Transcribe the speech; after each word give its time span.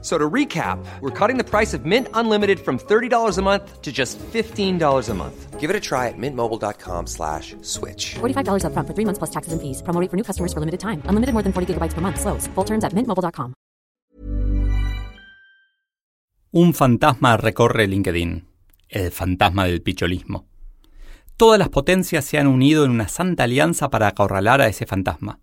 So 0.00 0.16
to 0.16 0.30
recap, 0.30 0.78
we're 1.00 1.10
cutting 1.10 1.38
the 1.38 1.44
price 1.44 1.74
of 1.74 1.84
Mint 1.84 2.06
Unlimited 2.14 2.60
from 2.60 2.78
$30 2.78 3.36
a 3.36 3.42
month 3.42 3.82
to 3.82 3.90
just 3.90 4.16
$15 4.32 5.08
a 5.08 5.14
month. 5.14 5.58
Give 5.58 5.70
it 5.70 5.74
a 5.74 5.80
try 5.80 6.06
at 6.06 6.14
mintmobile.com 6.16 7.06
slash 7.08 7.56
switch. 7.62 8.14
$45 8.20 8.62
upfront 8.62 8.86
for 8.86 8.94
three 8.94 9.04
months 9.04 9.18
plus 9.18 9.30
taxes 9.30 9.52
and 9.52 9.60
fees. 9.60 9.82
Promo 9.82 10.00
rate 10.00 10.08
for 10.08 10.16
new 10.16 10.22
customers 10.22 10.52
for 10.52 10.60
limited 10.60 10.78
time. 10.78 11.02
Unlimited 11.08 11.34
more 11.34 11.42
than 11.42 11.52
40 11.52 11.74
gigabytes 11.74 11.94
per 11.94 12.00
month. 12.00 12.20
Slows. 12.20 12.46
Full 12.54 12.64
terms 12.64 12.84
at 12.84 12.94
mintmobile.com. 12.94 13.54
Un 16.52 16.72
fantasma 16.72 17.36
recorre 17.36 17.86
LinkedIn. 17.86 18.46
El 18.88 19.10
fantasma 19.10 19.66
del 19.66 19.82
picholismo. 19.82 20.46
Todas 21.36 21.58
las 21.58 21.68
potencias 21.68 22.24
se 22.24 22.38
han 22.38 22.46
unido 22.46 22.84
en 22.84 22.90
una 22.90 23.08
santa 23.08 23.44
alianza 23.44 23.90
para 23.90 24.06
acorralar 24.06 24.60
a 24.60 24.68
ese 24.68 24.86
fantasma. 24.86 25.40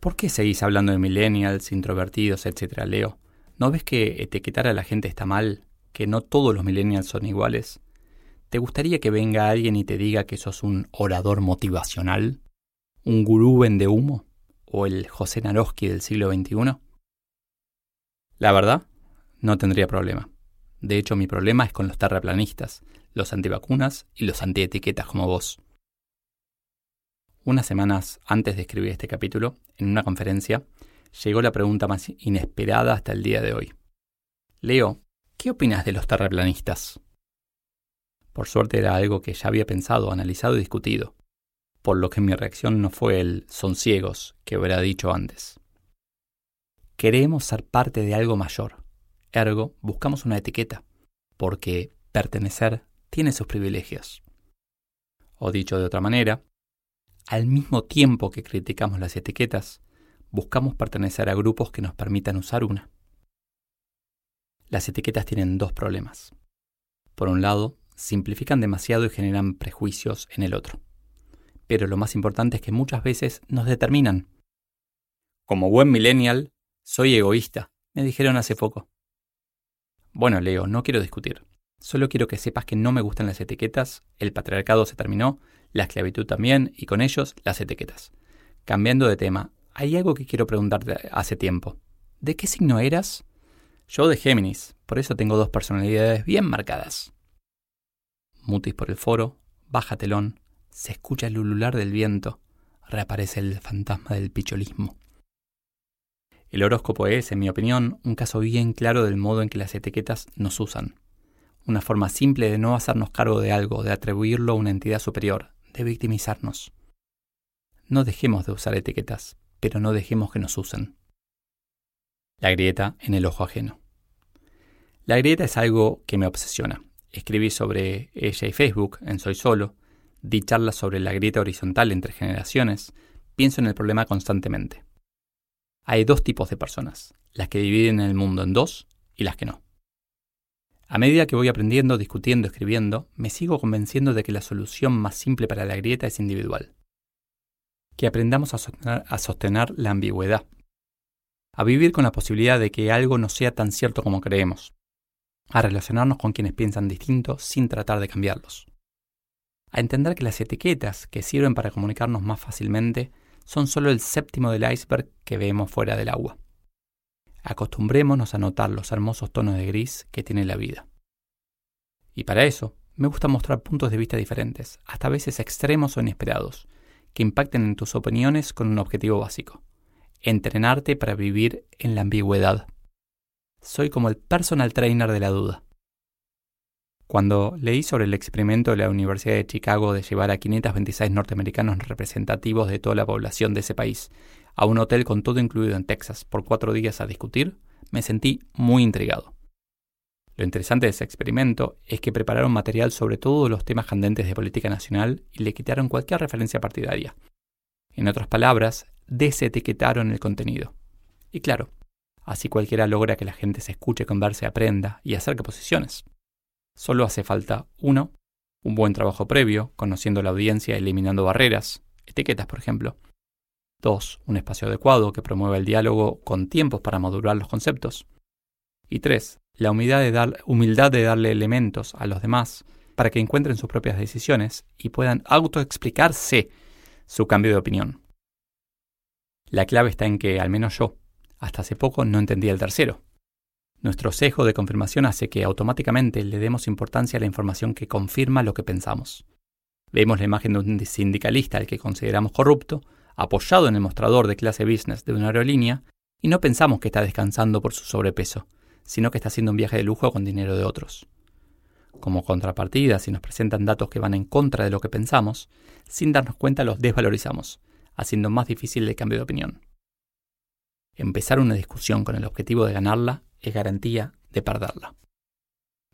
¿Por 0.00 0.16
qué 0.16 0.30
seguís 0.30 0.62
hablando 0.62 0.92
de 0.92 0.98
millennials, 0.98 1.72
introvertidos, 1.72 2.46
etcétera, 2.46 2.86
Leo? 2.86 3.18
¿No 3.58 3.70
ves 3.70 3.84
que 3.84 4.22
etiquetar 4.22 4.66
a 4.66 4.72
la 4.72 4.82
gente 4.82 5.08
está 5.08 5.26
mal? 5.26 5.66
¿Que 5.92 6.06
no 6.06 6.22
todos 6.22 6.54
los 6.54 6.64
millennials 6.64 7.06
son 7.06 7.26
iguales? 7.26 7.80
¿Te 8.50 8.58
gustaría 8.58 9.00
que 9.00 9.10
venga 9.10 9.48
alguien 9.48 9.76
y 9.76 9.84
te 9.84 9.98
diga 9.98 10.24
que 10.24 10.36
sos 10.36 10.62
un 10.62 10.88
orador 10.92 11.40
motivacional? 11.40 12.40
¿Un 13.04 13.24
gurú 13.24 13.58
vende 13.58 13.88
humo? 13.88 14.26
¿O 14.64 14.86
el 14.86 15.08
José 15.08 15.40
Naroski 15.40 15.88
del 15.88 16.00
siglo 16.00 16.32
XXI? 16.32 16.78
La 18.38 18.52
verdad, 18.52 18.86
no 19.40 19.58
tendría 19.58 19.86
problema. 19.86 20.28
De 20.80 20.98
hecho, 20.98 21.16
mi 21.16 21.26
problema 21.26 21.64
es 21.64 21.72
con 21.72 21.88
los 21.88 21.98
terraplanistas, 21.98 22.82
los 23.12 23.32
antivacunas 23.32 24.06
y 24.14 24.24
los 24.26 24.42
antietiquetas 24.42 25.06
como 25.06 25.26
vos. 25.26 25.60
Unas 27.44 27.66
semanas 27.66 28.20
antes 28.24 28.56
de 28.56 28.62
escribir 28.62 28.90
este 28.90 29.08
capítulo, 29.08 29.56
en 29.76 29.88
una 29.88 30.02
conferencia, 30.02 30.62
llegó 31.22 31.42
la 31.42 31.52
pregunta 31.52 31.86
más 31.86 32.10
inesperada 32.18 32.94
hasta 32.94 33.12
el 33.12 33.22
día 33.22 33.40
de 33.40 33.52
hoy. 33.52 33.72
Leo, 34.60 35.02
¿qué 35.36 35.50
opinas 35.50 35.84
de 35.84 35.92
los 35.92 36.06
terraplanistas? 36.06 37.00
Por 38.34 38.48
suerte 38.48 38.78
era 38.78 38.96
algo 38.96 39.22
que 39.22 39.32
ya 39.32 39.48
había 39.48 39.64
pensado, 39.64 40.10
analizado 40.10 40.56
y 40.56 40.58
discutido, 40.58 41.14
por 41.82 41.96
lo 41.96 42.10
que 42.10 42.20
mi 42.20 42.34
reacción 42.34 42.82
no 42.82 42.90
fue 42.90 43.20
el 43.20 43.46
son 43.48 43.76
ciegos 43.76 44.34
que 44.44 44.58
hubiera 44.58 44.80
dicho 44.80 45.14
antes. 45.14 45.60
Queremos 46.96 47.44
ser 47.44 47.64
parte 47.64 48.00
de 48.00 48.14
algo 48.14 48.36
mayor, 48.36 48.84
ergo 49.32 49.76
buscamos 49.80 50.24
una 50.24 50.36
etiqueta, 50.36 50.82
porque 51.36 51.94
pertenecer 52.10 52.84
tiene 53.08 53.30
sus 53.30 53.46
privilegios. 53.46 54.22
O 55.36 55.52
dicho 55.52 55.78
de 55.78 55.84
otra 55.84 56.00
manera, 56.00 56.42
al 57.28 57.46
mismo 57.46 57.84
tiempo 57.84 58.30
que 58.30 58.42
criticamos 58.42 58.98
las 58.98 59.14
etiquetas, 59.16 59.80
buscamos 60.30 60.74
pertenecer 60.74 61.28
a 61.28 61.34
grupos 61.34 61.70
que 61.70 61.82
nos 61.82 61.94
permitan 61.94 62.36
usar 62.36 62.64
una. 62.64 62.90
Las 64.66 64.88
etiquetas 64.88 65.24
tienen 65.24 65.56
dos 65.56 65.72
problemas. 65.72 66.34
Por 67.14 67.28
un 67.28 67.40
lado, 67.40 67.78
simplifican 67.94 68.60
demasiado 68.60 69.04
y 69.04 69.10
generan 69.10 69.54
prejuicios 69.54 70.28
en 70.30 70.42
el 70.42 70.54
otro. 70.54 70.80
Pero 71.66 71.86
lo 71.86 71.96
más 71.96 72.14
importante 72.14 72.56
es 72.56 72.62
que 72.62 72.72
muchas 72.72 73.02
veces 73.02 73.40
nos 73.48 73.66
determinan. 73.66 74.28
Como 75.44 75.70
buen 75.70 75.90
millennial, 75.90 76.52
soy 76.82 77.14
egoísta, 77.14 77.70
me 77.94 78.02
dijeron 78.02 78.36
hace 78.36 78.56
poco. 78.56 78.88
Bueno, 80.12 80.40
Leo, 80.40 80.66
no 80.66 80.82
quiero 80.82 81.00
discutir. 81.00 81.44
Solo 81.80 82.08
quiero 82.08 82.26
que 82.26 82.36
sepas 82.36 82.64
que 82.64 82.76
no 82.76 82.92
me 82.92 83.00
gustan 83.00 83.26
las 83.26 83.40
etiquetas, 83.40 84.04
el 84.18 84.32
patriarcado 84.32 84.86
se 84.86 84.96
terminó, 84.96 85.40
la 85.72 85.84
esclavitud 85.84 86.24
también, 86.24 86.72
y 86.76 86.86
con 86.86 87.00
ellos 87.00 87.34
las 87.44 87.60
etiquetas. 87.60 88.12
Cambiando 88.64 89.08
de 89.08 89.16
tema, 89.16 89.52
hay 89.74 89.96
algo 89.96 90.14
que 90.14 90.24
quiero 90.24 90.46
preguntarte 90.46 91.08
hace 91.10 91.36
tiempo. 91.36 91.78
¿De 92.20 92.36
qué 92.36 92.46
signo 92.46 92.78
eras? 92.78 93.24
Yo 93.86 94.08
de 94.08 94.16
Géminis, 94.16 94.76
por 94.86 94.98
eso 94.98 95.14
tengo 95.14 95.36
dos 95.36 95.50
personalidades 95.50 96.24
bien 96.24 96.46
marcadas 96.46 97.14
mutis 98.46 98.74
por 98.74 98.90
el 98.90 98.96
foro, 98.96 99.38
baja 99.68 99.96
telón, 99.96 100.40
se 100.70 100.92
escucha 100.92 101.26
el 101.26 101.38
ulular 101.38 101.74
del 101.76 101.92
viento, 101.92 102.40
reaparece 102.88 103.40
el 103.40 103.60
fantasma 103.60 104.16
del 104.16 104.30
picholismo. 104.30 104.96
El 106.50 106.62
horóscopo 106.62 107.06
es, 107.06 107.32
en 107.32 107.40
mi 107.40 107.48
opinión, 107.48 107.98
un 108.04 108.14
caso 108.14 108.38
bien 108.38 108.72
claro 108.72 109.04
del 109.04 109.16
modo 109.16 109.42
en 109.42 109.48
que 109.48 109.58
las 109.58 109.74
etiquetas 109.74 110.26
nos 110.36 110.60
usan. 110.60 111.00
Una 111.66 111.80
forma 111.80 112.08
simple 112.08 112.50
de 112.50 112.58
no 112.58 112.74
hacernos 112.74 113.10
cargo 113.10 113.40
de 113.40 113.50
algo, 113.50 113.82
de 113.82 113.90
atribuirlo 113.90 114.52
a 114.52 114.56
una 114.56 114.70
entidad 114.70 114.98
superior, 114.98 115.52
de 115.72 115.82
victimizarnos. 115.82 116.72
No 117.88 118.04
dejemos 118.04 118.46
de 118.46 118.52
usar 118.52 118.74
etiquetas, 118.74 119.36
pero 119.58 119.80
no 119.80 119.92
dejemos 119.92 120.30
que 120.30 120.38
nos 120.38 120.56
usen. 120.58 120.96
La 122.40 122.50
grieta 122.50 122.96
en 123.00 123.14
el 123.14 123.26
ojo 123.26 123.42
ajeno. 123.42 123.80
La 125.06 125.16
grieta 125.16 125.44
es 125.44 125.56
algo 125.56 126.02
que 126.06 126.18
me 126.18 126.26
obsesiona 126.26 126.82
escribí 127.14 127.50
sobre 127.50 128.10
ella 128.14 128.48
y 128.48 128.52
Facebook 128.52 128.98
en 129.02 129.18
Soy 129.18 129.34
Solo, 129.34 129.74
di 130.20 130.40
charlas 130.40 130.74
sobre 130.74 131.00
la 131.00 131.12
grieta 131.12 131.40
horizontal 131.40 131.92
entre 131.92 132.12
generaciones, 132.12 132.92
pienso 133.36 133.60
en 133.60 133.66
el 133.66 133.74
problema 133.74 134.04
constantemente. 134.04 134.84
Hay 135.84 136.04
dos 136.04 136.24
tipos 136.24 136.50
de 136.50 136.56
personas, 136.56 137.14
las 137.32 137.48
que 137.48 137.58
dividen 137.58 138.00
el 138.00 138.14
mundo 138.14 138.42
en 138.42 138.52
dos 138.52 138.88
y 139.14 139.24
las 139.24 139.36
que 139.36 139.46
no. 139.46 139.62
A 140.88 140.98
medida 140.98 141.26
que 141.26 141.36
voy 141.36 141.48
aprendiendo, 141.48 141.98
discutiendo, 141.98 142.48
escribiendo, 142.48 143.08
me 143.16 143.30
sigo 143.30 143.58
convenciendo 143.58 144.14
de 144.14 144.22
que 144.22 144.32
la 144.32 144.40
solución 144.40 144.92
más 144.92 145.14
simple 145.14 145.46
para 145.46 145.64
la 145.64 145.76
grieta 145.76 146.06
es 146.06 146.20
individual. 146.20 146.74
Que 147.96 148.06
aprendamos 148.06 148.54
a 148.54 148.58
sostener, 148.58 149.04
a 149.06 149.18
sostener 149.18 149.72
la 149.76 149.90
ambigüedad, 149.90 150.46
a 151.52 151.64
vivir 151.64 151.92
con 151.92 152.04
la 152.04 152.12
posibilidad 152.12 152.58
de 152.58 152.70
que 152.70 152.90
algo 152.90 153.18
no 153.18 153.28
sea 153.28 153.54
tan 153.54 153.72
cierto 153.72 154.02
como 154.02 154.20
creemos, 154.20 154.73
a 155.50 155.62
relacionarnos 155.62 156.18
con 156.18 156.32
quienes 156.32 156.52
piensan 156.52 156.88
distinto 156.88 157.38
sin 157.38 157.68
tratar 157.68 158.00
de 158.00 158.08
cambiarlos, 158.08 158.66
a 159.70 159.80
entender 159.80 160.14
que 160.14 160.24
las 160.24 160.40
etiquetas 160.40 161.06
que 161.06 161.22
sirven 161.22 161.54
para 161.54 161.70
comunicarnos 161.70 162.22
más 162.22 162.40
fácilmente 162.40 163.10
son 163.44 163.66
solo 163.66 163.90
el 163.90 164.00
séptimo 164.00 164.50
del 164.50 164.70
iceberg 164.70 165.10
que 165.24 165.36
vemos 165.36 165.70
fuera 165.70 165.96
del 165.96 166.08
agua. 166.08 166.38
Acostumbrémonos 167.42 168.34
a 168.34 168.38
notar 168.38 168.70
los 168.70 168.92
hermosos 168.92 169.32
tonos 169.32 169.56
de 169.56 169.66
gris 169.66 170.06
que 170.10 170.22
tiene 170.22 170.44
la 170.44 170.56
vida. 170.56 170.86
Y 172.14 172.24
para 172.24 172.44
eso, 172.44 172.76
me 172.96 173.08
gusta 173.08 173.26
mostrar 173.26 173.62
puntos 173.62 173.90
de 173.90 173.96
vista 173.96 174.16
diferentes, 174.16 174.78
hasta 174.86 175.08
a 175.08 175.10
veces 175.10 175.40
extremos 175.40 175.96
o 175.96 176.00
inesperados, 176.00 176.68
que 177.12 177.22
impacten 177.22 177.64
en 177.64 177.74
tus 177.74 177.96
opiniones 177.96 178.52
con 178.52 178.68
un 178.68 178.78
objetivo 178.78 179.18
básico, 179.18 179.62
entrenarte 180.20 180.94
para 180.94 181.16
vivir 181.16 181.66
en 181.78 181.96
la 181.96 182.02
ambigüedad. 182.02 182.68
Soy 183.64 183.88
como 183.88 184.10
el 184.10 184.18
personal 184.18 184.74
trainer 184.74 185.10
de 185.10 185.20
la 185.20 185.30
duda. 185.30 185.62
Cuando 187.06 187.56
leí 187.58 187.82
sobre 187.82 188.04
el 188.04 188.12
experimento 188.12 188.72
de 188.72 188.76
la 188.76 188.90
Universidad 188.90 189.36
de 189.36 189.46
Chicago 189.46 189.94
de 189.94 190.02
llevar 190.02 190.30
a 190.30 190.36
526 190.36 191.10
norteamericanos 191.10 191.78
representativos 191.78 192.68
de 192.68 192.78
toda 192.78 192.94
la 192.94 193.06
población 193.06 193.54
de 193.54 193.60
ese 193.60 193.74
país 193.74 194.10
a 194.54 194.66
un 194.66 194.76
hotel 194.76 195.04
con 195.04 195.22
todo 195.22 195.40
incluido 195.40 195.76
en 195.76 195.84
Texas 195.84 196.26
por 196.26 196.44
cuatro 196.44 196.74
días 196.74 197.00
a 197.00 197.06
discutir, 197.06 197.56
me 197.90 198.02
sentí 198.02 198.40
muy 198.52 198.82
intrigado. 198.82 199.32
Lo 200.36 200.44
interesante 200.44 200.84
de 200.84 200.90
ese 200.90 201.04
experimento 201.04 201.78
es 201.86 202.02
que 202.02 202.12
prepararon 202.12 202.52
material 202.52 202.92
sobre 202.92 203.16
todos 203.16 203.48
los 203.48 203.64
temas 203.64 203.86
candentes 203.86 204.26
de 204.26 204.34
política 204.34 204.68
nacional 204.68 205.22
y 205.32 205.42
le 205.42 205.54
quitaron 205.54 205.88
cualquier 205.88 206.20
referencia 206.20 206.60
partidaria. 206.60 207.16
En 207.94 208.08
otras 208.08 208.28
palabras, 208.28 208.86
desetiquetaron 209.06 210.10
el 210.10 210.20
contenido. 210.20 210.74
Y 211.32 211.40
claro, 211.40 211.70
así 212.24 212.48
cualquiera 212.48 212.86
logra 212.86 213.16
que 213.16 213.24
la 213.24 213.32
gente 213.32 213.60
se 213.60 213.72
escuche, 213.72 214.06
converse, 214.06 214.46
aprenda 214.46 215.00
y 215.04 215.14
acerque 215.14 215.42
posiciones. 215.42 216.04
Solo 216.76 217.04
hace 217.04 217.22
falta, 217.22 217.66
uno, 217.80 218.12
un 218.62 218.74
buen 218.74 218.92
trabajo 218.92 219.28
previo, 219.28 219.72
conociendo 219.76 220.22
la 220.22 220.30
audiencia, 220.30 220.76
eliminando 220.76 221.24
barreras, 221.24 221.82
etiquetas 222.06 222.46
por 222.46 222.58
ejemplo. 222.58 222.96
Dos, 223.80 224.20
un 224.26 224.36
espacio 224.36 224.68
adecuado 224.68 225.12
que 225.12 225.22
promueva 225.22 225.56
el 225.56 225.66
diálogo 225.66 226.20
con 226.22 226.48
tiempos 226.48 226.80
para 226.80 226.98
madurar 226.98 227.36
los 227.36 227.48
conceptos. 227.48 228.06
Y 228.88 229.00
tres, 229.00 229.40
la 229.56 229.70
humildad 229.70 230.00
de, 230.00 230.10
dar, 230.10 230.38
humildad 230.46 230.90
de 230.90 231.02
darle 231.02 231.30
elementos 231.30 231.94
a 231.94 232.06
los 232.06 232.22
demás 232.22 232.64
para 232.94 233.10
que 233.10 233.20
encuentren 233.20 233.56
sus 233.56 233.68
propias 233.68 233.98
decisiones 233.98 234.64
y 234.78 234.88
puedan 234.88 235.22
autoexplicarse 235.26 236.48
su 237.06 237.26
cambio 237.26 237.52
de 237.52 237.58
opinión. 237.58 238.02
La 239.50 239.66
clave 239.66 239.90
está 239.90 240.06
en 240.06 240.18
que, 240.18 240.40
al 240.40 240.50
menos 240.50 240.78
yo, 240.78 240.96
hasta 241.38 241.62
hace 241.62 241.76
poco 241.76 242.04
no 242.04 242.18
entendía 242.18 242.52
el 242.52 242.58
tercero. 242.58 243.02
Nuestro 243.80 244.12
sesgo 244.12 244.44
de 244.44 244.54
confirmación 244.54 245.04
hace 245.04 245.28
que 245.28 245.44
automáticamente 245.44 246.24
le 246.24 246.38
demos 246.38 246.66
importancia 246.68 247.18
a 247.18 247.20
la 247.20 247.26
información 247.26 247.74
que 247.74 247.88
confirma 247.88 248.42
lo 248.42 248.54
que 248.54 248.62
pensamos. 248.62 249.26
Vemos 249.92 250.18
la 250.18 250.24
imagen 250.24 250.54
de 250.54 250.58
un 250.60 250.86
sindicalista 250.86 251.58
al 251.58 251.66
que 251.66 251.78
consideramos 251.78 252.32
corrupto, 252.32 252.80
apoyado 253.14 253.68
en 253.68 253.74
el 253.74 253.80
mostrador 253.80 254.26
de 254.26 254.36
clase 254.36 254.64
business 254.64 255.04
de 255.04 255.12
una 255.12 255.26
aerolínea, 255.26 255.82
y 256.22 256.28
no 256.28 256.40
pensamos 256.40 256.80
que 256.80 256.88
está 256.88 257.02
descansando 257.02 257.60
por 257.60 257.74
su 257.74 257.84
sobrepeso, 257.84 258.46
sino 258.84 259.10
que 259.10 259.18
está 259.18 259.28
haciendo 259.28 259.50
un 259.50 259.58
viaje 259.58 259.76
de 259.76 259.82
lujo 259.82 260.10
con 260.10 260.24
dinero 260.24 260.56
de 260.56 260.64
otros. 260.64 261.06
Como 262.00 262.24
contrapartida, 262.24 262.98
si 262.98 263.10
nos 263.10 263.20
presentan 263.20 263.64
datos 263.64 263.88
que 263.88 263.98
van 263.98 264.14
en 264.14 264.24
contra 264.24 264.64
de 264.64 264.70
lo 264.70 264.80
que 264.80 264.88
pensamos, 264.88 265.48
sin 265.88 266.12
darnos 266.12 266.36
cuenta 266.36 266.64
los 266.64 266.78
desvalorizamos, 266.78 267.60
haciendo 267.94 268.30
más 268.30 268.46
difícil 268.46 268.88
el 268.88 268.96
cambio 268.96 269.18
de 269.18 269.22
opinión. 269.22 269.60
Empezar 270.96 271.40
una 271.40 271.54
discusión 271.54 272.04
con 272.04 272.16
el 272.16 272.24
objetivo 272.24 272.66
de 272.66 272.72
ganarla 272.72 273.22
es 273.40 273.52
garantía 273.52 274.12
de 274.30 274.42
perderla. 274.42 274.94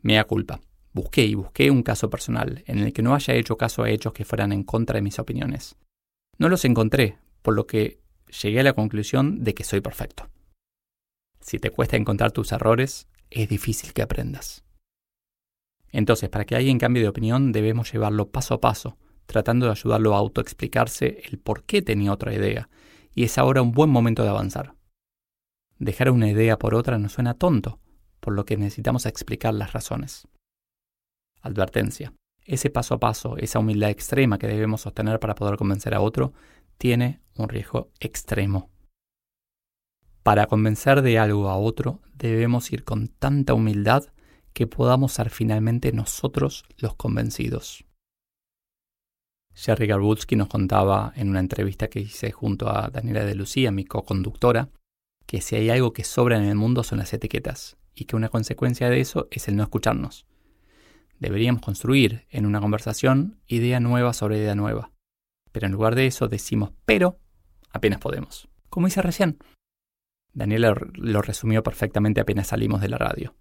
Mea 0.01 0.25
culpa. 0.25 0.61
Busqué 0.93 1.23
y 1.23 1.35
busqué 1.35 1.71
un 1.71 1.83
caso 1.83 2.09
personal 2.09 2.63
en 2.67 2.79
el 2.79 2.91
que 2.91 3.01
no 3.01 3.15
haya 3.15 3.33
hecho 3.33 3.57
caso 3.57 3.83
a 3.83 3.89
hechos 3.89 4.13
que 4.13 4.25
fueran 4.25 4.51
en 4.51 4.63
contra 4.63 4.95
de 4.95 5.01
mis 5.01 5.19
opiniones. 5.19 5.77
No 6.37 6.49
los 6.49 6.65
encontré, 6.65 7.17
por 7.41 7.55
lo 7.55 7.65
que 7.65 8.01
llegué 8.41 8.59
a 8.59 8.63
la 8.63 8.73
conclusión 8.73 9.43
de 9.43 9.53
que 9.53 9.63
soy 9.63 9.81
perfecto. 9.81 10.29
Si 11.39 11.59
te 11.59 11.71
cuesta 11.71 11.97
encontrar 11.97 12.31
tus 12.31 12.51
errores, 12.51 13.07
es 13.29 13.47
difícil 13.47 13.93
que 13.93 14.01
aprendas. 14.01 14.63
Entonces, 15.91 16.29
para 16.29 16.45
que 16.45 16.55
alguien 16.55 16.77
cambie 16.77 17.03
de 17.03 17.09
opinión, 17.09 17.51
debemos 17.51 17.91
llevarlo 17.91 18.29
paso 18.29 18.53
a 18.53 18.61
paso, 18.61 18.97
tratando 19.25 19.65
de 19.65 19.71
ayudarlo 19.71 20.13
a 20.13 20.19
autoexplicarse 20.19 21.21
el 21.25 21.39
por 21.39 21.63
qué 21.63 21.81
tenía 21.81 22.11
otra 22.11 22.33
idea, 22.33 22.69
y 23.15 23.23
es 23.23 23.37
ahora 23.37 23.61
un 23.61 23.71
buen 23.71 23.89
momento 23.89 24.23
de 24.23 24.29
avanzar. 24.29 24.75
Dejar 25.81 26.11
una 26.11 26.29
idea 26.29 26.59
por 26.59 26.75
otra 26.75 26.99
nos 26.99 27.13
suena 27.13 27.33
tonto, 27.33 27.79
por 28.19 28.33
lo 28.33 28.45
que 28.45 28.55
necesitamos 28.55 29.07
explicar 29.07 29.55
las 29.55 29.73
razones. 29.73 30.27
Advertencia. 31.41 32.13
Ese 32.45 32.69
paso 32.69 32.93
a 32.93 32.99
paso, 32.99 33.35
esa 33.37 33.57
humildad 33.57 33.89
extrema 33.89 34.37
que 34.37 34.45
debemos 34.45 34.81
sostener 34.81 35.19
para 35.19 35.33
poder 35.33 35.57
convencer 35.57 35.95
a 35.95 36.01
otro, 36.01 36.33
tiene 36.77 37.19
un 37.35 37.49
riesgo 37.49 37.89
extremo. 37.99 38.69
Para 40.21 40.45
convencer 40.45 41.01
de 41.01 41.17
algo 41.17 41.49
a 41.49 41.57
otro 41.57 41.99
debemos 42.13 42.71
ir 42.71 42.83
con 42.83 43.07
tanta 43.07 43.55
humildad 43.55 44.03
que 44.53 44.67
podamos 44.67 45.13
ser 45.13 45.31
finalmente 45.31 45.91
nosotros 45.93 46.63
los 46.77 46.93
convencidos. 46.93 47.85
Jerry 49.55 49.87
Garbutsky 49.87 50.35
nos 50.35 50.47
contaba 50.47 51.11
en 51.15 51.31
una 51.31 51.39
entrevista 51.39 51.87
que 51.87 52.01
hice 52.01 52.31
junto 52.31 52.69
a 52.69 52.91
Daniela 52.91 53.25
de 53.25 53.33
Lucía, 53.33 53.71
mi 53.71 53.83
co-conductora, 53.83 54.69
que 55.25 55.41
si 55.41 55.55
hay 55.55 55.69
algo 55.69 55.93
que 55.93 56.03
sobra 56.03 56.37
en 56.37 56.45
el 56.45 56.55
mundo 56.55 56.83
son 56.83 56.99
las 56.99 57.13
etiquetas, 57.13 57.77
y 57.93 58.05
que 58.05 58.15
una 58.15 58.29
consecuencia 58.29 58.89
de 58.89 58.99
eso 58.99 59.27
es 59.31 59.47
el 59.47 59.55
no 59.55 59.63
escucharnos. 59.63 60.25
Deberíamos 61.19 61.61
construir 61.61 62.25
en 62.29 62.45
una 62.45 62.59
conversación 62.59 63.39
idea 63.47 63.79
nueva 63.79 64.13
sobre 64.13 64.39
idea 64.39 64.55
nueva, 64.55 64.91
pero 65.51 65.67
en 65.67 65.73
lugar 65.73 65.95
de 65.95 66.07
eso 66.07 66.27
decimos 66.27 66.71
pero 66.85 67.19
apenas 67.71 67.99
podemos. 67.99 68.49
Como 68.69 68.87
hice 68.87 69.01
recién, 69.01 69.37
Daniela 70.33 70.75
lo 70.93 71.21
resumió 71.21 71.61
perfectamente 71.61 72.21
apenas 72.21 72.47
salimos 72.47 72.81
de 72.81 72.89
la 72.89 72.97
radio. 72.97 73.35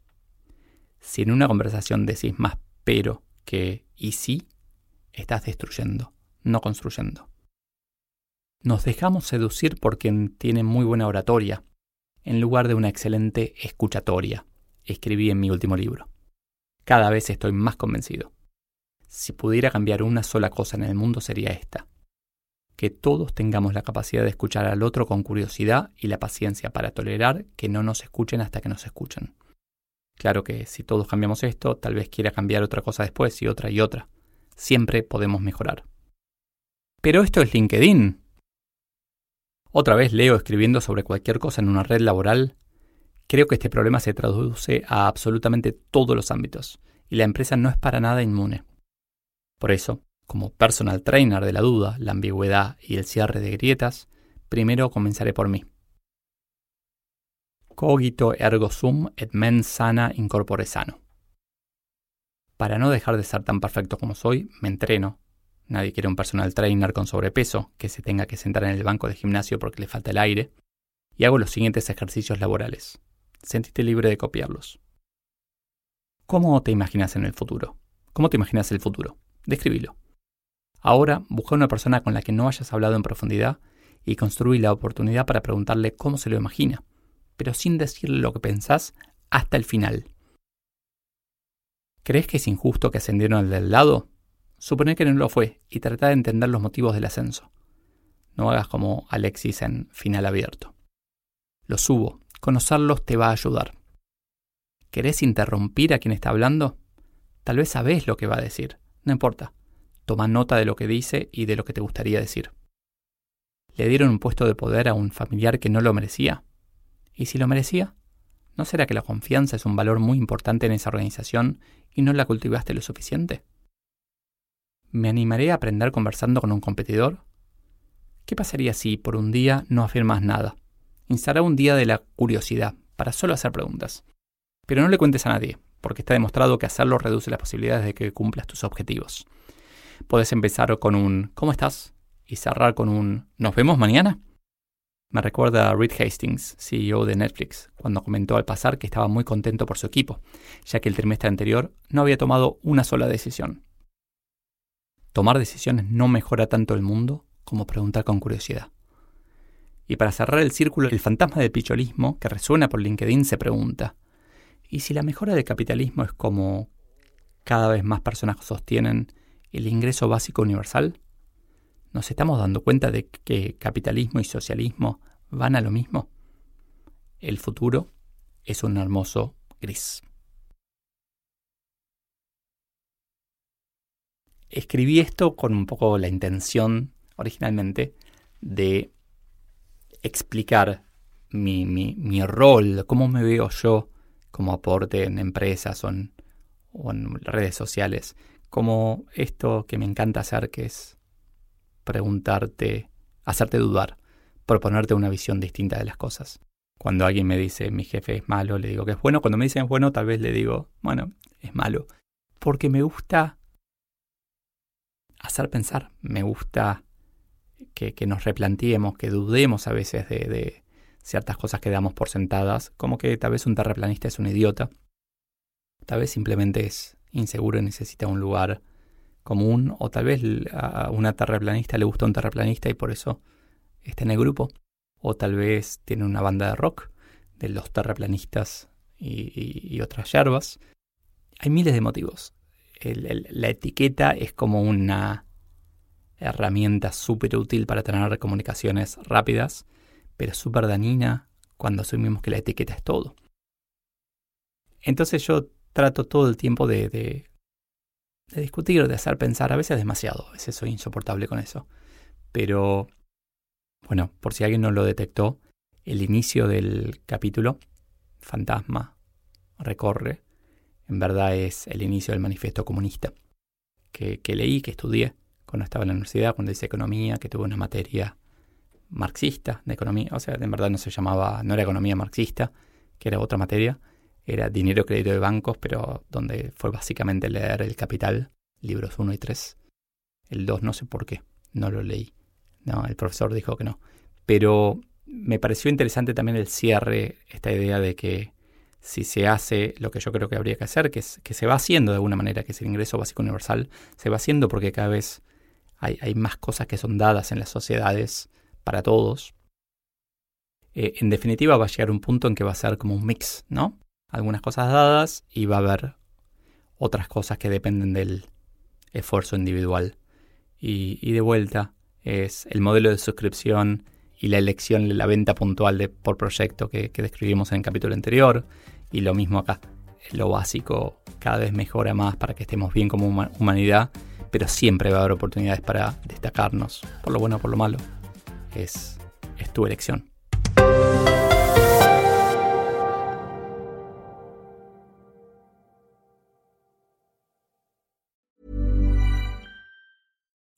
Si 1.00 1.22
en 1.22 1.30
una 1.30 1.48
conversación 1.48 2.04
decís 2.04 2.38
más 2.38 2.58
pero 2.84 3.22
que 3.44 3.86
y 3.96 4.12
sí, 4.12 4.48
estás 5.12 5.44
destruyendo, 5.44 6.12
no 6.42 6.60
construyendo. 6.60 7.28
Nos 8.62 8.84
dejamos 8.84 9.26
seducir 9.26 9.80
por 9.80 9.98
quien 9.98 10.36
tiene 10.36 10.62
muy 10.62 10.84
buena 10.84 11.06
oratoria, 11.06 11.64
en 12.24 12.40
lugar 12.40 12.68
de 12.68 12.74
una 12.74 12.88
excelente 12.88 13.54
escuchatoria, 13.62 14.46
escribí 14.84 15.30
en 15.30 15.40
mi 15.40 15.50
último 15.50 15.76
libro. 15.76 16.08
Cada 16.84 17.10
vez 17.10 17.30
estoy 17.30 17.52
más 17.52 17.76
convencido. 17.76 18.32
Si 19.08 19.32
pudiera 19.32 19.70
cambiar 19.70 20.02
una 20.02 20.22
sola 20.22 20.50
cosa 20.50 20.76
en 20.76 20.84
el 20.84 20.94
mundo 20.94 21.20
sería 21.20 21.50
esta 21.50 21.86
que 22.80 22.88
todos 22.88 23.34
tengamos 23.34 23.74
la 23.74 23.82
capacidad 23.82 24.22
de 24.22 24.30
escuchar 24.30 24.64
al 24.64 24.82
otro 24.82 25.04
con 25.04 25.22
curiosidad 25.22 25.90
y 25.98 26.06
la 26.06 26.18
paciencia 26.18 26.70
para 26.70 26.92
tolerar 26.92 27.44
que 27.54 27.68
no 27.68 27.82
nos 27.82 28.02
escuchen 28.02 28.40
hasta 28.40 28.62
que 28.62 28.70
nos 28.70 28.86
escuchen. 28.86 29.34
Claro 30.16 30.44
que 30.44 30.64
si 30.64 30.82
todos 30.82 31.06
cambiamos 31.06 31.42
esto, 31.42 31.76
tal 31.76 31.94
vez 31.94 32.08
quiera 32.08 32.30
cambiar 32.30 32.62
otra 32.62 32.80
cosa 32.80 33.02
después 33.02 33.42
y 33.42 33.48
otra 33.48 33.70
y 33.70 33.82
otra. 33.82 34.08
Siempre 34.56 35.02
podemos 35.02 35.42
mejorar. 35.42 35.84
Pero 37.02 37.22
esto 37.22 37.42
es 37.42 37.52
LinkedIn. 37.52 38.19
Otra 39.72 39.94
vez 39.94 40.12
leo 40.12 40.34
escribiendo 40.34 40.80
sobre 40.80 41.04
cualquier 41.04 41.38
cosa 41.38 41.60
en 41.60 41.68
una 41.68 41.84
red 41.84 42.00
laboral. 42.00 42.56
Creo 43.28 43.46
que 43.46 43.54
este 43.54 43.70
problema 43.70 44.00
se 44.00 44.14
traduce 44.14 44.82
a 44.88 45.06
absolutamente 45.06 45.72
todos 45.72 46.16
los 46.16 46.32
ámbitos, 46.32 46.80
y 47.08 47.16
la 47.16 47.24
empresa 47.24 47.56
no 47.56 47.68
es 47.68 47.76
para 47.76 48.00
nada 48.00 48.22
inmune. 48.22 48.64
Por 49.60 49.70
eso, 49.70 50.02
como 50.26 50.50
personal 50.50 51.02
trainer 51.02 51.44
de 51.44 51.52
la 51.52 51.60
duda, 51.60 51.96
la 51.98 52.10
ambigüedad 52.10 52.78
y 52.80 52.96
el 52.96 53.04
cierre 53.04 53.38
de 53.38 53.52
grietas, 53.52 54.08
primero 54.48 54.90
comenzaré 54.90 55.32
por 55.32 55.48
mí. 55.48 55.64
Cogito 57.76 58.34
ergo 58.34 58.70
sum 58.70 59.08
et 59.16 59.30
mens 59.32 59.66
sana 59.66 60.12
incorpore 60.14 60.66
sano. 60.66 61.00
Para 62.56 62.78
no 62.78 62.90
dejar 62.90 63.16
de 63.16 63.22
ser 63.22 63.44
tan 63.44 63.60
perfecto 63.60 63.96
como 63.96 64.14
soy, 64.14 64.50
me 64.60 64.68
entreno. 64.68 65.18
Nadie 65.70 65.92
quiere 65.92 66.08
un 66.08 66.16
personal 66.16 66.52
trainer 66.52 66.92
con 66.92 67.06
sobrepeso 67.06 67.70
que 67.78 67.88
se 67.88 68.02
tenga 68.02 68.26
que 68.26 68.36
sentar 68.36 68.64
en 68.64 68.70
el 68.70 68.82
banco 68.82 69.06
de 69.06 69.14
gimnasio 69.14 69.60
porque 69.60 69.80
le 69.80 69.86
falta 69.86 70.10
el 70.10 70.18
aire. 70.18 70.52
Y 71.16 71.24
hago 71.24 71.38
los 71.38 71.50
siguientes 71.50 71.88
ejercicios 71.88 72.40
laborales. 72.40 72.98
Sentite 73.44 73.84
libre 73.84 74.08
de 74.08 74.18
copiarlos. 74.18 74.80
¿Cómo 76.26 76.60
te 76.64 76.72
imaginas 76.72 77.14
en 77.14 77.24
el 77.24 77.34
futuro? 77.34 77.78
¿Cómo 78.12 78.30
te 78.30 78.36
imaginas 78.36 78.72
el 78.72 78.80
futuro? 78.80 79.16
Describilo. 79.46 79.94
Ahora 80.80 81.22
busca 81.28 81.54
una 81.54 81.68
persona 81.68 82.02
con 82.02 82.14
la 82.14 82.22
que 82.22 82.32
no 82.32 82.48
hayas 82.48 82.72
hablado 82.72 82.96
en 82.96 83.02
profundidad 83.02 83.60
y 84.04 84.16
construí 84.16 84.58
la 84.58 84.72
oportunidad 84.72 85.24
para 85.24 85.40
preguntarle 85.40 85.94
cómo 85.94 86.18
se 86.18 86.30
lo 86.30 86.36
imagina, 86.36 86.82
pero 87.36 87.54
sin 87.54 87.78
decirle 87.78 88.18
lo 88.18 88.32
que 88.32 88.40
pensás 88.40 88.92
hasta 89.30 89.56
el 89.56 89.64
final. 89.64 90.08
¿Crees 92.02 92.26
que 92.26 92.38
es 92.38 92.48
injusto 92.48 92.90
que 92.90 92.98
ascendieron 92.98 93.38
al 93.38 93.50
del 93.50 93.70
lado? 93.70 94.08
Supone 94.60 94.94
que 94.94 95.06
no 95.06 95.12
lo 95.14 95.30
fue 95.30 95.62
y 95.70 95.80
trata 95.80 96.08
de 96.08 96.12
entender 96.12 96.50
los 96.50 96.60
motivos 96.60 96.94
del 96.94 97.06
ascenso. 97.06 97.50
No 98.36 98.50
hagas 98.50 98.68
como 98.68 99.06
Alexis 99.08 99.62
en 99.62 99.88
final 99.90 100.26
abierto. 100.26 100.74
Lo 101.66 101.78
subo. 101.78 102.20
Conocerlos 102.40 103.06
te 103.06 103.16
va 103.16 103.28
a 103.28 103.32
ayudar. 103.32 103.78
¿Querés 104.90 105.22
interrumpir 105.22 105.94
a 105.94 105.98
quien 105.98 106.12
está 106.12 106.28
hablando? 106.28 106.76
Tal 107.42 107.56
vez 107.56 107.70
sabés 107.70 108.06
lo 108.06 108.18
que 108.18 108.26
va 108.26 108.36
a 108.36 108.42
decir. 108.42 108.78
No 109.02 109.12
importa. 109.12 109.54
Toma 110.04 110.28
nota 110.28 110.56
de 110.56 110.66
lo 110.66 110.76
que 110.76 110.86
dice 110.86 111.30
y 111.32 111.46
de 111.46 111.56
lo 111.56 111.64
que 111.64 111.72
te 111.72 111.80
gustaría 111.80 112.20
decir. 112.20 112.52
¿Le 113.74 113.88
dieron 113.88 114.10
un 114.10 114.18
puesto 114.18 114.44
de 114.44 114.54
poder 114.54 114.88
a 114.88 114.94
un 114.94 115.10
familiar 115.10 115.58
que 115.58 115.70
no 115.70 115.80
lo 115.80 115.94
merecía? 115.94 116.44
¿Y 117.14 117.26
si 117.26 117.38
lo 117.38 117.48
merecía? 117.48 117.94
¿No 118.58 118.66
será 118.66 118.84
que 118.84 118.94
la 118.94 119.02
confianza 119.02 119.56
es 119.56 119.64
un 119.64 119.74
valor 119.74 120.00
muy 120.00 120.18
importante 120.18 120.66
en 120.66 120.72
esa 120.72 120.90
organización 120.90 121.60
y 121.94 122.02
no 122.02 122.12
la 122.12 122.26
cultivaste 122.26 122.74
lo 122.74 122.82
suficiente? 122.82 123.42
¿Me 124.92 125.08
animaré 125.08 125.52
a 125.52 125.54
aprender 125.54 125.92
conversando 125.92 126.40
con 126.40 126.50
un 126.50 126.60
competidor? 126.60 127.18
¿Qué 128.26 128.34
pasaría 128.34 128.74
si 128.74 128.96
por 128.96 129.14
un 129.14 129.30
día 129.30 129.64
no 129.68 129.84
afirmas 129.84 130.20
nada? 130.20 130.56
Instala 131.06 131.42
un 131.42 131.54
día 131.54 131.76
de 131.76 131.86
la 131.86 132.02
curiosidad 132.16 132.74
para 132.96 133.12
solo 133.12 133.34
hacer 133.34 133.52
preguntas. 133.52 134.02
Pero 134.66 134.82
no 134.82 134.88
le 134.88 134.98
cuentes 134.98 135.26
a 135.26 135.28
nadie, 135.28 135.58
porque 135.80 136.02
está 136.02 136.14
demostrado 136.14 136.58
que 136.58 136.66
hacerlo 136.66 136.98
reduce 136.98 137.30
las 137.30 137.38
posibilidades 137.38 137.84
de 137.84 137.94
que 137.94 138.12
cumplas 138.12 138.48
tus 138.48 138.64
objetivos. 138.64 139.28
Puedes 140.08 140.32
empezar 140.32 140.76
con 140.80 140.96
un 140.96 141.30
¿Cómo 141.34 141.52
estás? 141.52 141.94
y 142.26 142.34
cerrar 142.34 142.74
con 142.74 142.88
un 142.88 143.28
¿Nos 143.38 143.54
vemos 143.54 143.78
mañana? 143.78 144.18
Me 145.10 145.22
recuerda 145.22 145.70
a 145.70 145.76
Reed 145.76 145.92
Hastings, 146.00 146.56
CEO 146.58 147.04
de 147.04 147.14
Netflix, 147.14 147.70
cuando 147.76 148.02
comentó 148.02 148.36
al 148.36 148.44
pasar 148.44 148.78
que 148.78 148.88
estaba 148.88 149.06
muy 149.06 149.22
contento 149.22 149.66
por 149.66 149.78
su 149.78 149.86
equipo, 149.86 150.20
ya 150.64 150.80
que 150.80 150.88
el 150.88 150.96
trimestre 150.96 151.28
anterior 151.28 151.72
no 151.90 152.02
había 152.02 152.18
tomado 152.18 152.58
una 152.62 152.82
sola 152.82 153.06
decisión. 153.06 153.62
Tomar 155.12 155.38
decisiones 155.38 155.86
no 155.90 156.08
mejora 156.08 156.46
tanto 156.46 156.74
el 156.74 156.82
mundo 156.82 157.24
como 157.44 157.66
preguntar 157.66 158.04
con 158.04 158.20
curiosidad. 158.20 158.70
Y 159.88 159.96
para 159.96 160.12
cerrar 160.12 160.40
el 160.40 160.52
círculo, 160.52 160.88
el 160.88 161.00
fantasma 161.00 161.42
del 161.42 161.50
picholismo, 161.50 162.18
que 162.20 162.28
resuena 162.28 162.68
por 162.68 162.80
LinkedIn, 162.80 163.24
se 163.24 163.38
pregunta, 163.38 163.96
¿y 164.68 164.80
si 164.80 164.94
la 164.94 165.02
mejora 165.02 165.34
del 165.34 165.42
capitalismo 165.42 166.04
es 166.04 166.12
como 166.12 166.70
cada 167.42 167.68
vez 167.68 167.82
más 167.82 168.00
personas 168.00 168.36
sostienen 168.44 169.12
el 169.50 169.66
ingreso 169.66 170.08
básico 170.08 170.42
universal? 170.42 171.00
¿Nos 171.92 172.08
estamos 172.08 172.38
dando 172.38 172.62
cuenta 172.62 172.92
de 172.92 173.08
que 173.08 173.56
capitalismo 173.58 174.20
y 174.20 174.24
socialismo 174.24 175.00
van 175.28 175.56
a 175.56 175.60
lo 175.60 175.72
mismo? 175.72 176.08
El 177.18 177.38
futuro 177.38 177.90
es 178.44 178.62
un 178.62 178.76
hermoso 178.76 179.34
gris. 179.60 180.02
Escribí 184.50 184.98
esto 184.98 185.36
con 185.36 185.54
un 185.54 185.66
poco 185.66 185.96
la 185.96 186.08
intención 186.08 186.92
originalmente 187.16 187.94
de 188.40 188.92
explicar 190.02 190.84
mi, 191.30 191.64
mi, 191.64 192.22
rol, 192.24 192.84
cómo 192.86 193.06
me 193.06 193.22
veo 193.22 193.48
yo 193.50 193.90
como 194.32 194.52
aporte 194.52 195.04
en 195.04 195.18
empresas 195.18 195.84
o 195.84 195.88
en, 195.88 196.12
o 196.72 196.90
en 196.90 197.14
redes 197.20 197.54
sociales, 197.54 198.16
como 198.48 199.04
esto 199.14 199.66
que 199.68 199.78
me 199.78 199.84
encanta 199.84 200.20
hacer, 200.20 200.50
que 200.50 200.64
es 200.64 200.98
preguntarte, 201.84 202.90
hacerte 203.24 203.58
dudar, 203.58 203.98
proponerte 204.46 204.94
una 204.94 205.08
visión 205.08 205.38
distinta 205.38 205.78
de 205.78 205.84
las 205.84 205.96
cosas. 205.96 206.40
Cuando 206.76 207.04
alguien 207.04 207.26
me 207.26 207.36
dice 207.36 207.70
mi 207.70 207.84
jefe 207.84 208.16
es 208.16 208.28
malo, 208.28 208.58
le 208.58 208.68
digo 208.68 208.84
que 208.84 208.92
es 208.92 209.02
bueno. 209.02 209.20
Cuando 209.20 209.36
me 209.36 209.44
dicen 209.44 209.64
es 209.64 209.68
bueno, 209.68 209.92
tal 209.92 210.06
vez 210.06 210.20
le 210.20 210.32
digo, 210.32 210.70
bueno, 210.80 211.12
es 211.40 211.54
malo. 211.54 211.86
Porque 212.38 212.70
me 212.70 212.82
gusta 212.82 213.36
hacer 215.20 215.50
pensar, 215.50 215.92
me 216.00 216.22
gusta 216.22 216.82
que, 217.74 217.94
nos 218.06 218.24
replanteemos, 218.24 218.96
que 218.96 219.10
dudemos 219.10 219.66
a 219.66 219.72
veces 219.72 220.08
de, 220.08 220.62
ciertas 221.02 221.36
cosas 221.36 221.60
que 221.60 221.70
damos 221.70 221.94
por 221.94 222.08
sentadas, 222.08 222.72
como 222.76 222.98
que 222.98 223.16
tal 223.16 223.32
vez 223.32 223.46
un 223.46 223.54
terraplanista 223.54 224.08
es 224.08 224.18
un 224.18 224.26
idiota, 224.26 224.70
tal 225.86 226.00
vez 226.00 226.10
simplemente 226.10 226.66
es 226.66 226.96
inseguro 227.12 227.58
y 227.58 227.62
necesita 227.62 228.06
un 228.06 228.20
lugar 228.20 228.62
común, 229.22 229.74
o 229.78 229.90
tal 229.90 230.04
vez 230.04 230.22
a 230.52 230.90
una 230.90 231.14
terraplanista 231.14 231.78
le 231.78 231.84
gusta 231.84 232.06
un 232.06 232.12
terraplanista 232.12 232.68
y 232.68 232.74
por 232.74 232.90
eso 232.90 233.20
está 233.82 234.04
en 234.04 234.10
el 234.10 234.18
grupo, 234.18 234.48
o 235.00 235.14
tal 235.14 235.34
vez 235.34 235.80
tiene 235.84 236.04
una 236.04 236.20
banda 236.20 236.48
de 236.48 236.56
rock 236.56 236.90
de 237.38 237.48
los 237.48 237.70
terraplanistas 237.70 238.68
y, 238.98 239.80
otras 239.80 240.12
yerbas. 240.12 240.60
Hay 241.38 241.50
miles 241.50 241.72
de 241.72 241.80
motivos. 241.80 242.34
La 242.82 243.48
etiqueta 243.48 244.12
es 244.12 244.32
como 244.32 244.62
una 244.62 245.26
herramienta 246.16 246.92
súper 246.92 247.36
útil 247.36 247.66
para 247.66 247.82
tener 247.82 248.18
comunicaciones 248.18 248.98
rápidas, 249.04 249.66
pero 250.16 250.34
súper 250.34 250.66
dañina 250.66 251.28
cuando 251.56 251.82
asumimos 251.82 252.22
que 252.22 252.30
la 252.30 252.38
etiqueta 252.38 252.74
es 252.74 252.82
todo. 252.82 253.14
Entonces 254.80 255.26
yo 255.26 255.48
trato 255.72 256.04
todo 256.04 256.28
el 256.28 256.36
tiempo 256.36 256.66
de 256.66 257.30
de 258.30 258.40
discutir, 258.40 258.86
de 258.86 258.94
hacer 258.94 259.18
pensar, 259.18 259.52
a 259.52 259.56
veces 259.56 259.76
demasiado, 259.78 260.28
a 260.28 260.32
veces 260.32 260.54
soy 260.54 260.70
insoportable 260.70 261.26
con 261.26 261.38
eso. 261.38 261.66
Pero, 262.32 262.86
bueno, 263.86 264.12
por 264.20 264.34
si 264.34 264.44
alguien 264.44 264.60
no 264.60 264.70
lo 264.70 264.84
detectó, 264.84 265.38
el 265.84 266.02
inicio 266.02 266.46
del 266.46 267.00
capítulo, 267.06 267.58
Fantasma, 268.18 268.96
recorre, 269.58 270.22
en 270.90 270.98
verdad 270.98 271.36
es 271.36 271.68
el 271.68 271.82
inicio 271.82 272.12
del 272.12 272.20
manifiesto 272.20 272.64
comunista, 272.64 273.12
que, 273.92 274.20
leí, 274.26 274.60
que 274.60 274.72
estudié 274.72 275.14
cuando 275.46 275.64
estaba 275.64 275.84
en 275.84 275.88
la 275.88 275.92
universidad, 275.92 276.34
cuando 276.34 276.52
hice 276.52 276.66
economía, 276.66 277.16
que 277.16 277.28
tuve 277.28 277.44
una 277.44 277.56
materia 277.56 278.16
marxista 278.88 279.62
de 279.64 279.74
economía, 279.74 280.10
o 280.12 280.20
sea, 280.20 280.34
en 280.34 280.50
verdad 280.50 280.68
no 280.68 280.78
se 280.78 280.90
llamaba, 280.90 281.42
no 281.44 281.54
era 281.54 281.62
economía 281.62 281.94
marxista, 281.94 282.52
que 282.98 283.08
era 283.08 283.20
otra 283.20 283.38
materia, 283.38 283.78
era 284.26 284.50
Dinero, 284.50 284.84
Crédito 284.84 285.10
de 285.10 285.18
Bancos, 285.18 285.58
pero 285.58 286.04
donde 286.10 286.52
fue 286.56 286.70
básicamente 286.70 287.30
leer 287.30 287.62
El 287.62 287.76
Capital, 287.76 288.30
libros 288.60 288.98
1 288.98 289.12
y 289.12 289.18
3. 289.18 289.56
El 290.28 290.46
2 290.46 290.62
no 290.62 290.72
sé 290.72 290.86
por 290.86 291.06
qué, 291.06 291.22
no 291.52 291.70
lo 291.70 291.82
leí. 291.82 292.12
No, 292.64 292.84
el 292.84 292.96
profesor 292.96 293.32
dijo 293.32 293.56
que 293.56 293.64
no. 293.64 293.78
Pero 294.26 294.80
me 295.06 295.38
pareció 295.38 295.70
interesante 295.70 296.14
también 296.14 296.36
el 296.36 296.48
cierre, 296.48 297.18
esta 297.28 297.52
idea 297.52 297.80
de 297.80 297.94
que 297.94 298.32
si 298.80 299.04
se 299.04 299.28
hace 299.28 299.74
lo 299.78 299.90
que 299.90 300.00
yo 300.00 300.12
creo 300.12 300.28
que 300.28 300.36
habría 300.36 300.56
que 300.56 300.64
hacer, 300.64 300.90
que, 300.90 301.00
es, 301.00 301.20
que 301.22 301.34
se 301.34 301.46
va 301.46 301.54
haciendo 301.54 301.92
de 301.92 301.96
alguna 301.96 302.16
manera, 302.16 302.42
que 302.42 302.52
es 302.52 302.60
el 302.60 302.68
ingreso 302.68 302.98
básico 302.98 303.22
universal, 303.22 303.68
se 303.96 304.10
va 304.10 304.16
haciendo 304.16 304.48
porque 304.48 304.72
cada 304.72 304.88
vez 304.88 305.22
hay, 305.78 306.14
más 306.14 306.36
cosas 306.36 306.66
que 306.66 306.76
son 306.76 306.98
dadas 306.98 307.32
en 307.32 307.38
las 307.38 307.48
sociedades 307.48 308.28
para 308.64 308.82
todos. 308.82 309.34
Eh, 310.74 310.94
en 311.00 311.10
definitiva 311.10 311.56
va 311.56 311.64
a 311.64 311.68
llegar 311.68 311.90
un 311.90 312.00
punto 312.00 312.28
en 312.28 312.34
que 312.34 312.44
va 312.44 312.52
a 312.52 312.54
ser 312.54 312.76
como 312.76 312.94
un 312.94 313.06
mix, 313.06 313.44
¿no? 313.48 313.78
algunas 314.10 314.40
cosas 314.40 314.72
dadas 314.72 315.24
y 315.32 315.46
va 315.46 315.56
a 315.56 315.60
haber 315.60 315.94
otras 316.76 317.08
cosas 317.08 317.38
que 317.38 317.50
dependen 317.50 317.92
del 317.92 318.26
esfuerzo 318.92 319.36
individual. 319.36 319.96
Y, 320.62 321.12
de 321.12 321.22
vuelta, 321.22 321.72
es 322.02 322.46
el 322.50 322.60
modelo 322.60 322.90
de 322.90 322.98
suscripción 322.98 323.84
y 324.20 324.28
la 324.28 324.36
elección, 324.36 324.96
la 324.96 325.06
venta 325.06 325.34
puntual 325.34 325.78
de, 325.78 325.88
por 325.88 326.18
proyecto 326.18 326.68
que, 326.68 326.90
describimos 326.94 327.52
en 327.52 327.58
el 327.58 327.62
capítulo 327.62 327.94
anterior. 327.94 328.44
Y 328.92 329.00
lo 329.00 329.14
mismo 329.14 329.38
acá. 329.38 329.60
Lo 330.12 330.28
básico 330.28 331.00
cada 331.18 331.38
vez 331.38 331.52
mejora 331.52 331.94
más 331.94 332.16
para 332.16 332.34
que 332.34 332.42
estemos 332.42 332.74
bien 332.74 332.88
como 332.88 333.06
humanidad, 333.38 333.90
pero 334.30 334.46
siempre 334.46 334.90
va 334.90 334.98
a 334.98 335.00
haber 335.00 335.12
oportunidades 335.12 335.60
para 335.60 335.98
destacarnos, 336.06 336.82
por 337.02 337.12
lo 337.12 337.18
bueno 337.18 337.36
o 337.36 337.38
por 337.38 337.50
lo 337.50 337.56
malo. 337.56 337.78
Es, 338.54 338.98
es 339.38 339.52
tu 339.52 339.64
elección. 339.66 340.10